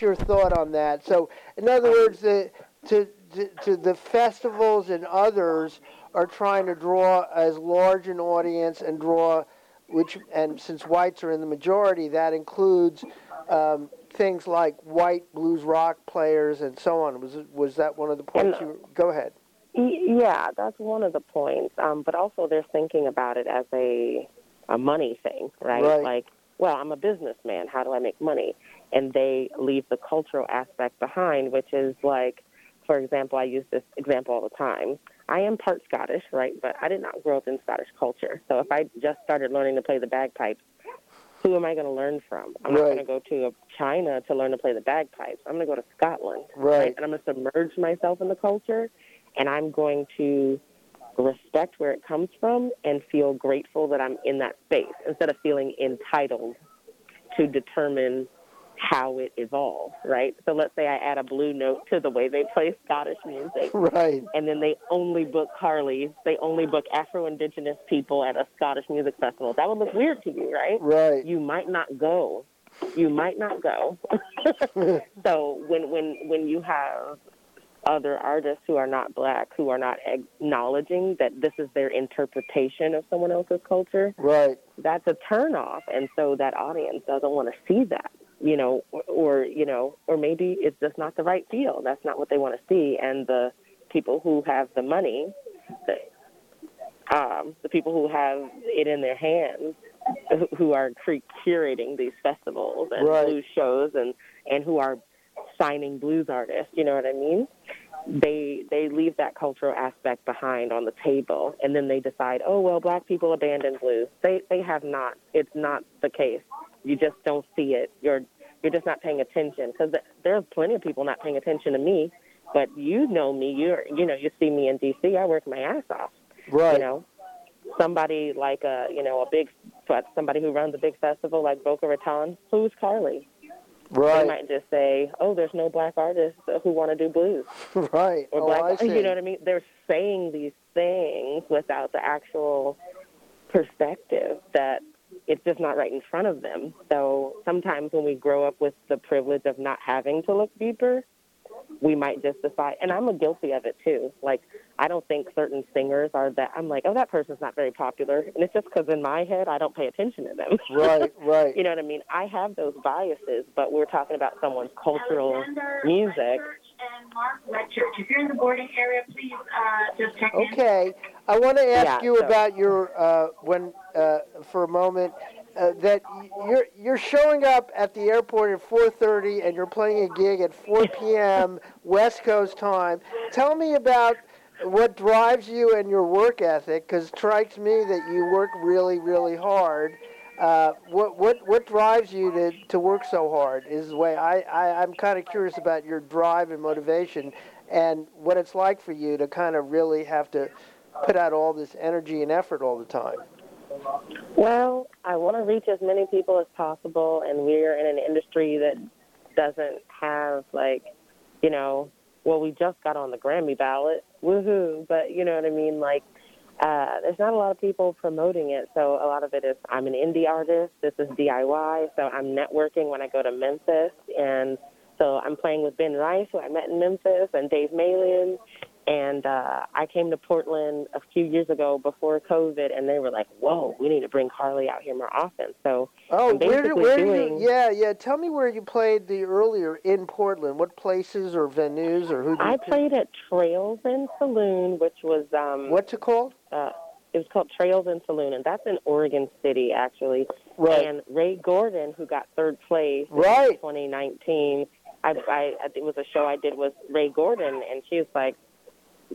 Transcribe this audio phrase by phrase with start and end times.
[0.00, 1.04] your thought on that.
[1.04, 2.50] So, in other words, the,
[2.86, 5.80] to, to, to the festivals and others
[6.14, 9.44] are trying to draw as large an audience and draw,
[9.88, 13.04] which and since whites are in the majority, that includes
[13.48, 17.20] um, things like white blues rock players and so on.
[17.20, 18.58] Was was that one of the points?
[18.60, 19.32] And- you go ahead.
[19.74, 21.72] Yeah, that's one of the points.
[21.78, 24.28] Um, but also, they're thinking about it as a
[24.68, 25.82] a money thing, right?
[25.82, 26.02] Right.
[26.02, 26.26] Like,
[26.58, 27.66] well, I'm a businessman.
[27.72, 28.54] How do I make money?
[28.92, 32.44] And they leave the cultural aspect behind, which is like,
[32.86, 34.98] for example, I use this example all the time.
[35.28, 36.54] I am part Scottish, right?
[36.60, 38.40] But I did not grow up in Scottish culture.
[38.48, 40.62] So if I just started learning to play the bagpipes,
[41.42, 42.54] who am I going to learn from?
[42.64, 45.40] I'm not going to go to China to learn to play the bagpipes.
[45.46, 46.94] I'm going to go to Scotland, Right.
[46.96, 48.90] And I'm going to submerge myself in the culture,
[49.36, 50.58] and I'm going to
[51.18, 55.36] respect where it comes from and feel grateful that I'm in that space instead of
[55.42, 56.56] feeling entitled
[57.36, 58.28] to determine
[58.78, 60.36] how it evolves, right?
[60.46, 63.70] So let's say I add a blue note to the way they play Scottish music
[63.74, 64.22] Right.
[64.34, 68.84] and then they only book Carly, they only book Afro Indigenous people at a Scottish
[68.88, 69.52] music festival.
[69.56, 70.78] That would look weird to you, right?
[70.80, 71.26] Right.
[71.26, 72.44] You might not go.
[72.96, 73.98] You might not go.
[75.26, 77.18] so when when when you have
[77.88, 82.94] other artists who are not black who are not acknowledging that this is their interpretation
[82.94, 84.58] of someone else's culture, Right.
[84.76, 89.02] that's a turnoff, and so that audience doesn't want to see that, you know, or,
[89.08, 91.80] or you know, or maybe it's just not the right feel.
[91.82, 93.52] That's not what they want to see, and the
[93.90, 95.32] people who have the money,
[95.86, 99.74] the, um, the people who have it in their hands,
[100.30, 100.90] who- who are
[101.46, 103.26] curating these festivals and Right.
[103.26, 104.12] blues shows, and
[104.50, 104.98] and who are
[105.60, 107.48] signing blues artists, you know what I mean?
[108.08, 112.60] They they leave that cultural aspect behind on the table, and then they decide, oh
[112.60, 114.08] well, black people abandoned blues.
[114.22, 115.14] They they have not.
[115.34, 116.40] It's not the case.
[116.84, 117.90] You just don't see it.
[118.00, 118.20] You're
[118.62, 119.92] you're just not paying attention because
[120.24, 122.10] there's plenty of people not paying attention to me.
[122.54, 123.52] But you know me.
[123.52, 125.16] You're you know you see me in D.C.
[125.16, 126.10] I work my ass off.
[126.50, 126.74] Right.
[126.74, 127.04] You know,
[127.78, 129.48] somebody like a you know a big
[130.14, 132.38] somebody who runs a big festival like Boca Raton.
[132.50, 133.28] Who's Carly?
[133.90, 134.26] They Right.
[134.26, 137.46] might just say, "Oh, there's no black artists who want to do blues."
[137.92, 138.28] Right.
[138.32, 138.94] Or Oh, black, I see.
[138.96, 139.38] you know what I mean?
[139.42, 142.76] They're saying these things without the actual
[143.48, 144.82] perspective that
[145.26, 146.74] it's just not right in front of them.
[146.92, 151.02] So sometimes when we grow up with the privilege of not having to look deeper,
[151.80, 154.12] we might just decide, and I'm a guilty of it too.
[154.22, 154.42] Like,
[154.78, 158.20] I don't think certain singers are that, I'm like, oh, that person's not very popular.
[158.20, 160.58] And it's just because in my head, I don't pay attention to them.
[160.70, 161.12] Right.
[161.20, 161.56] Right.
[161.56, 162.00] you know what I mean?
[162.12, 166.16] I have those biases, but we're talking about someone's cultural Alexander music.
[166.16, 166.62] Church
[167.02, 167.94] and Mark Red Church.
[167.98, 170.52] If you're in the boarding area, please uh, just check in.
[170.52, 170.92] Okay,
[171.26, 174.18] I want to ask Yeah, you so- about your uh, when uh,
[174.52, 175.12] for a moment
[175.58, 176.02] uh, that
[176.46, 180.54] you're you're showing up at the airport at 4:30 and you're playing a gig at
[180.54, 181.58] 4 p.m.
[181.82, 183.00] West Coast time.
[183.32, 184.16] Tell me about
[184.62, 188.98] what drives you and your work ethic, because it strikes me that you work really,
[188.98, 189.96] really hard.
[190.38, 194.40] Uh, what what what drives you to, to work so hard is the way I,
[194.40, 197.32] I I'm kind of curious about your drive and motivation
[197.68, 200.48] and what it's like for you to kind of really have to
[201.04, 203.16] put out all this energy and effort all the time.
[204.36, 208.58] Well, I want to reach as many people as possible, and we're in an industry
[208.58, 208.76] that
[209.36, 210.82] doesn't have like,
[211.42, 211.90] you know,
[212.24, 214.86] well, we just got on the Grammy ballot, woohoo!
[214.86, 216.02] But you know what I mean, like.
[216.60, 219.54] Uh, there's not a lot of people promoting it, so a lot of it is
[219.68, 220.72] I'm an indie artist.
[220.82, 224.58] This is DIY, so I'm networking when I go to Memphis, and
[224.98, 228.38] so I'm playing with Ben Rice, who I met in Memphis, and Dave Malian,
[228.88, 233.10] and uh, I came to Portland a few years ago before COVID, and they were
[233.10, 236.72] like, "Whoa, we need to bring Carly out here more often." So Oh, where did
[236.72, 237.48] where do doing- you?
[237.50, 237.92] Yeah, yeah.
[237.92, 240.58] Tell me where you played the earlier in Portland.
[240.58, 242.30] What places or venues or who?
[242.36, 246.32] Did I played at Trails End Saloon, which was um, What's it called?
[246.50, 246.70] uh,
[247.12, 250.26] it was called Trails End Saloon, and that's in Oregon City actually.
[250.56, 250.86] Right.
[250.86, 253.26] And Rae Gordon, who got third place right.
[253.26, 253.60] in Right.
[253.60, 254.66] 2019,
[255.04, 258.34] I, I it was a show I did with Rae Gordon, and she was like,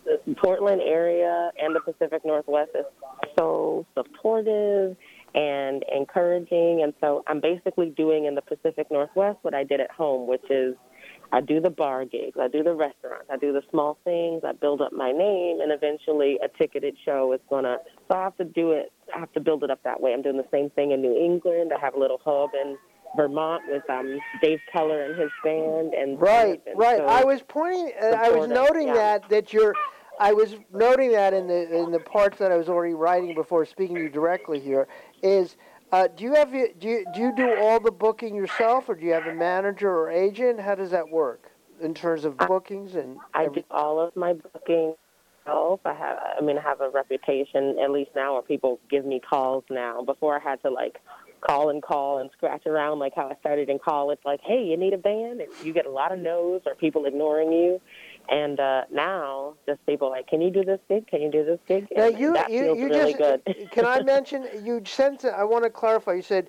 [0.06, 2.86] the Portland area and the Pacific Northwest is
[3.38, 4.96] so supportive
[5.36, 9.92] and encouraging, and so I'm basically doing in the Pacific Northwest what I did at
[9.92, 10.76] home, which is
[11.32, 14.52] I do the bar gigs, I do the restaurants, I do the small things, I
[14.52, 17.78] build up my name, and eventually a ticketed show is gonna.
[18.08, 18.92] So I have to do it.
[19.16, 20.14] I have to build it up that way.
[20.14, 21.72] I'm doing the same thing in New England.
[21.76, 22.78] I have a little hub in
[23.16, 26.98] Vermont with um Dave Keller and his band, and Right, and right.
[26.98, 27.92] so- I was pointing.
[28.02, 28.94] Uh, I was noting yeah.
[28.94, 29.76] that that you're.
[30.20, 33.66] I was noting that in the in the parts that I was already writing before
[33.66, 34.88] speaking to you directly here
[35.22, 35.56] is
[35.92, 39.06] Uh, do you have do you do you do all the booking yourself, or do
[39.06, 40.60] you have a manager or agent?
[40.60, 41.52] How does that work
[41.82, 43.18] in terms of bookings and?
[43.36, 44.96] I do all of my booking
[45.46, 45.82] myself.
[45.86, 49.20] I have, I mean, I have a reputation at least now where people give me
[49.20, 50.02] calls now.
[50.02, 51.00] Before I had to like
[51.46, 54.20] call and call and scratch around like how I started in college.
[54.26, 55.42] Like, hey, you need a band?
[55.42, 57.82] And you get a lot of no's or people ignoring you.
[58.30, 61.08] And uh, now, just people like, can you do this gig?
[61.08, 61.88] Can you do this gig?
[61.96, 63.72] Now you that you feels you really just good.
[63.72, 66.14] can I mention you sent I want to clarify.
[66.14, 66.48] You said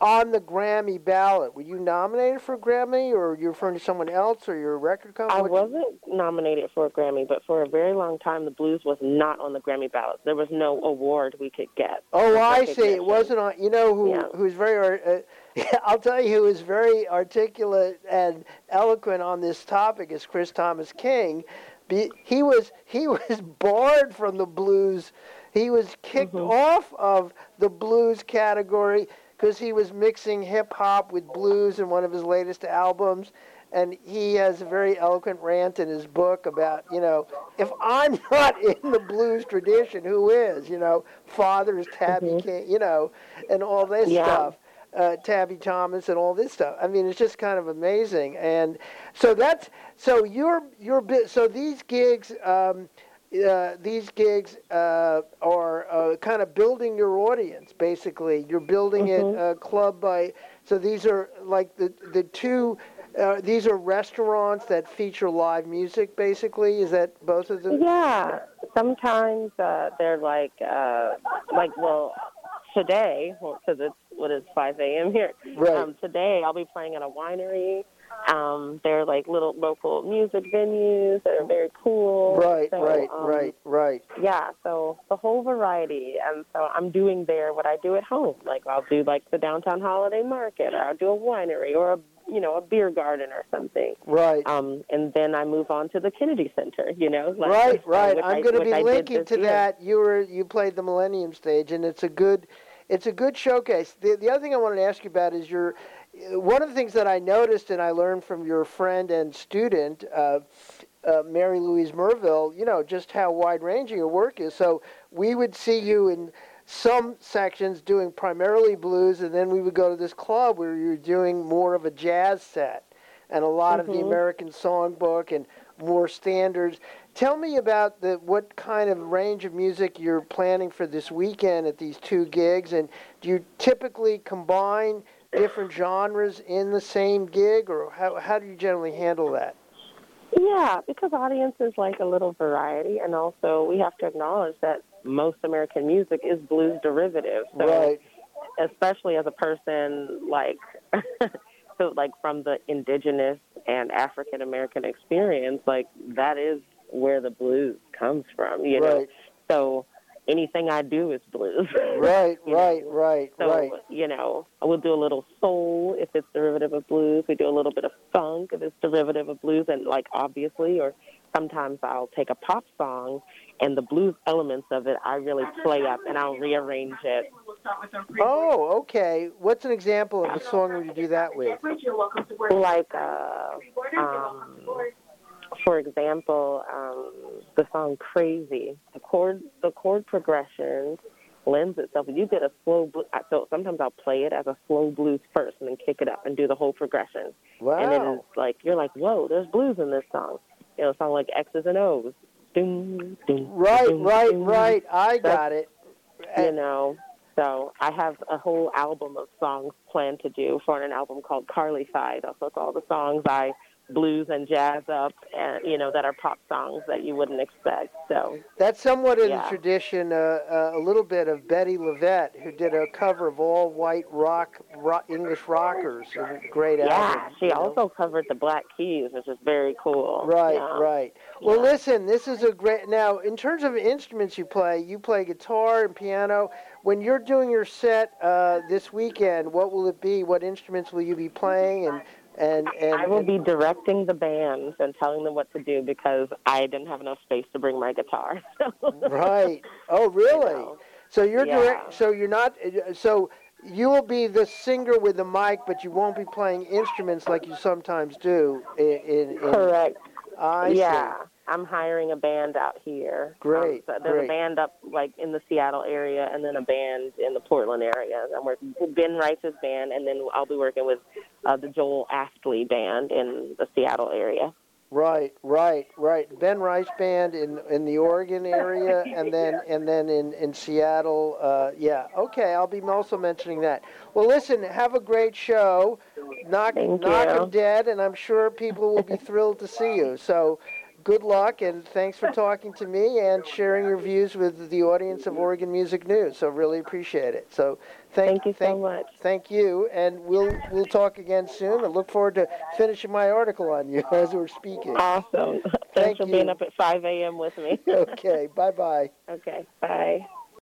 [0.00, 1.54] on the Grammy ballot.
[1.54, 5.14] Were you nominated for a Grammy, or you're referring to someone else, or your record
[5.14, 5.38] company?
[5.38, 8.98] I wasn't nominated for a Grammy, but for a very long time, the blues was
[9.00, 10.20] not on the Grammy ballot.
[10.24, 12.02] There was no award we could get.
[12.12, 12.82] Oh, I see.
[12.88, 13.54] It wasn't on.
[13.58, 14.24] You know who Yeah.
[14.34, 15.00] who's very.
[15.02, 15.20] Uh,
[15.84, 20.92] I'll tell you who is very articulate and eloquent on this topic is Chris Thomas
[20.92, 21.44] King.
[21.88, 25.12] Be, he was he was barred from the blues.
[25.52, 26.50] He was kicked Mhm.
[26.50, 32.04] off of the blues category because he was mixing hip hop with blues in one
[32.04, 33.32] of his latest albums.
[33.72, 37.26] And he has a very eloquent rant in his book about, you know,
[37.58, 40.68] if I'm not in the blues tradition, who is?
[40.68, 42.42] You know, Father's Tabby Mhm.
[42.42, 43.10] King, you know,
[43.50, 44.22] and all this Yeah.
[44.24, 44.58] stuff.
[44.96, 46.76] Uh, Tabby Thomas and all this stuff.
[46.80, 48.36] I mean, it's just kind of amazing.
[48.36, 48.78] And
[49.12, 51.02] so that's so your your.
[51.26, 52.88] So these gigs, um,
[53.32, 57.72] uh, these gigs uh, are uh, kind of building your audience.
[57.72, 59.34] Basically, you're building Mhm.
[59.34, 60.32] it uh, club by.
[60.64, 62.78] So these are like the the two.
[63.18, 66.16] Uh, these are restaurants that feature live music.
[66.16, 67.80] Basically, is that both of them?
[67.80, 68.40] Yeah,
[68.76, 71.14] sometimes uh, they're like, uh,
[71.52, 72.12] like well,
[72.76, 75.12] today because it's what is 5 a.m.
[75.12, 75.32] here.
[75.56, 75.76] Right.
[75.76, 77.84] Um, today I'll be playing at a winery.
[78.28, 82.36] Um, they're like little local music venues that are very cool.
[82.36, 82.70] right.
[82.70, 83.08] So, right.
[83.10, 83.54] um, right.
[83.64, 84.02] Right.
[84.20, 88.36] Yeah, so the whole variety, and so I'm doing there what I do at home.
[88.44, 91.98] Like I'll do like the downtown holiday market, or I'll do a winery, or a
[92.26, 93.94] you know a beer garden or something.
[94.06, 94.46] Right.
[94.46, 96.92] Um, and then I move on to the Kennedy Center.
[96.96, 98.18] You know, like, right, right.
[98.22, 99.44] I'm going to be linking to year.
[99.44, 99.82] that.
[99.82, 102.46] You were you played the Millennium Stage, and it's a good,
[102.88, 103.96] it's a good showcase.
[104.00, 105.74] The the other thing I wanted to ask you about is your,
[106.30, 110.04] one of the things that I noticed and I learned from your friend and student.
[110.14, 110.40] Uh,
[111.06, 114.54] uh, Mary Louise Merville, you know, just how wide ranging your work is.
[114.54, 114.80] So
[115.10, 116.32] we would see you in
[116.64, 120.96] some sections doing primarily blues, and then we would go to this club where you're
[120.96, 122.84] doing more of a jazz set
[123.28, 124.04] and a lot of the Mhm.
[124.04, 125.46] American Songbook and
[125.78, 126.80] more standards.
[127.14, 131.66] Tell me about the what kind of range of music you're planning for this weekend
[131.66, 132.88] at these two gigs, and
[133.20, 135.02] do you typically combine
[135.36, 139.54] different genres in the same gig, or how how do you generally handle that?
[140.36, 145.38] Yeah, because audiences like a little variety, and also we have to acknowledge that most
[145.44, 147.44] American music is blues derivative.
[147.58, 148.00] So right,
[148.58, 150.58] especially as a person like
[151.78, 156.60] so like from the indigenous and African American experience, like that is
[156.90, 158.98] where the blues comes from, you know.
[158.98, 159.08] right,
[159.50, 159.86] So
[160.28, 161.68] anything I do is blues.
[161.98, 162.90] right, right, know.
[162.90, 163.70] right, So, right.
[163.88, 167.24] you know, I will do a little soul if it's derivative of blues.
[167.28, 170.80] We do a little bit of funk if it's derivative of blues, and like obviously,
[170.80, 170.94] or
[171.34, 173.20] sometimes I'll take a pop song
[173.60, 177.32] and the blues elements of it I really play up and I'll rearrange it.
[177.46, 179.30] We'll start with our pre- Oh, okay.
[179.38, 181.58] What's an example of a song where you do that with?
[181.80, 182.52] You're welcome to board.
[182.52, 184.92] Like, uh, Boarders, you're welcome to board.
[185.64, 187.12] For example, um,
[187.56, 190.98] the song "Crazy." The chord, the chord progression
[191.46, 192.06] lends itself.
[192.08, 192.86] You get a slow.
[192.86, 196.08] Blues, so sometimes I'll play it as a slow blues first, and then kick it
[196.08, 197.32] up and do the whole progression.
[197.60, 197.78] Wow!
[197.78, 200.38] And then it's like you're like, whoa, there's blues in this song.
[200.78, 202.12] You know, a song like X's and O's.
[202.54, 204.44] Doom, doom, Right, doom, right, doom.
[204.44, 204.84] right.
[204.92, 205.68] I got it.
[206.38, 206.96] You know,
[207.36, 211.48] so I have a whole album of songs planned to do for an album called
[211.48, 212.22] Carly-fied.
[212.22, 213.52] So it's all the songs I
[213.90, 217.94] blues and jazz up, and you know, that are pop songs that you wouldn't expect.
[218.08, 222.52] So That's somewhat in the tradition, uh, uh, a little bit of Bettye LaVette, who
[222.52, 226.06] did a cover of all white rock, rock English rockers.
[226.50, 227.36] Great yeah, album.
[227.38, 227.60] she you know?
[227.60, 230.22] also covered the Black Keys, which is very cool.
[230.24, 230.78] Right, Yeah.
[230.78, 231.16] right.
[231.42, 231.62] Well, Yeah.
[231.62, 232.88] listen, this is a great.
[232.88, 236.50] Now, in terms of instruments you play, you play guitar and piano.
[236.82, 240.22] When you're doing your set uh, this weekend, what will it be?
[240.22, 241.86] What instruments will you be playing?
[241.86, 242.02] And
[242.38, 245.82] and and, I will and- be directing the bands and telling them what to do
[245.82, 248.42] because I didn't have enough space to bring my guitar.
[249.08, 249.62] right.
[249.88, 250.52] Oh, really?
[250.54, 250.78] know.
[251.08, 251.60] So you're Yeah.
[251.60, 251.94] direct.
[251.94, 252.56] So you're not.
[252.92, 253.30] So
[253.64, 257.46] you will be the singer with the mic, but you won't be playing instruments like
[257.46, 258.62] you sometimes do.
[258.78, 259.96] In, in, in Correct.
[260.38, 261.12] I yeah.
[261.12, 261.24] see.
[261.46, 263.36] I'm hiring a band out here.
[263.40, 264.24] Great, Um, so there's great.
[264.24, 267.82] a band up like in the Seattle area, and then a band in the Portland
[267.82, 268.26] area.
[268.36, 271.00] I'm working with Ben Rice's band, and then I'll be working with
[271.44, 274.54] uh, the Joel Astley band in the Seattle area.
[274.90, 276.28] Right, right, right.
[276.38, 281.36] Ben Rice Band in in the Oregon area, and then and then in in Seattle.
[281.40, 282.54] Uh, yeah, okay.
[282.54, 283.82] I'll be also mentioning that.
[284.14, 284.62] Well, listen.
[284.62, 285.98] Have a great show.
[286.46, 287.42] Knock Thank knock you.
[287.42, 290.16] 'em dead, and I'm sure people will be thrilled to see you.
[290.16, 290.58] So.
[291.04, 295.26] Good luck, and thanks for talking to me and sharing your views with the audience
[295.26, 296.38] of Oregon Music News.
[296.38, 297.52] So really appreciate it.
[297.52, 297.78] So
[298.12, 299.06] thank, Thank you so much.
[299.20, 301.84] Thank you, and we'll we'll talk again soon.
[301.84, 304.96] I look forward to finishing my article on you as we're speaking.
[304.96, 305.60] Awesome.
[305.94, 307.36] Thank Thanks for being up at 5 a.m.
[307.36, 307.78] with me.
[307.88, 309.10] Okay, bye bye.
[309.28, 310.26] Okay, bye.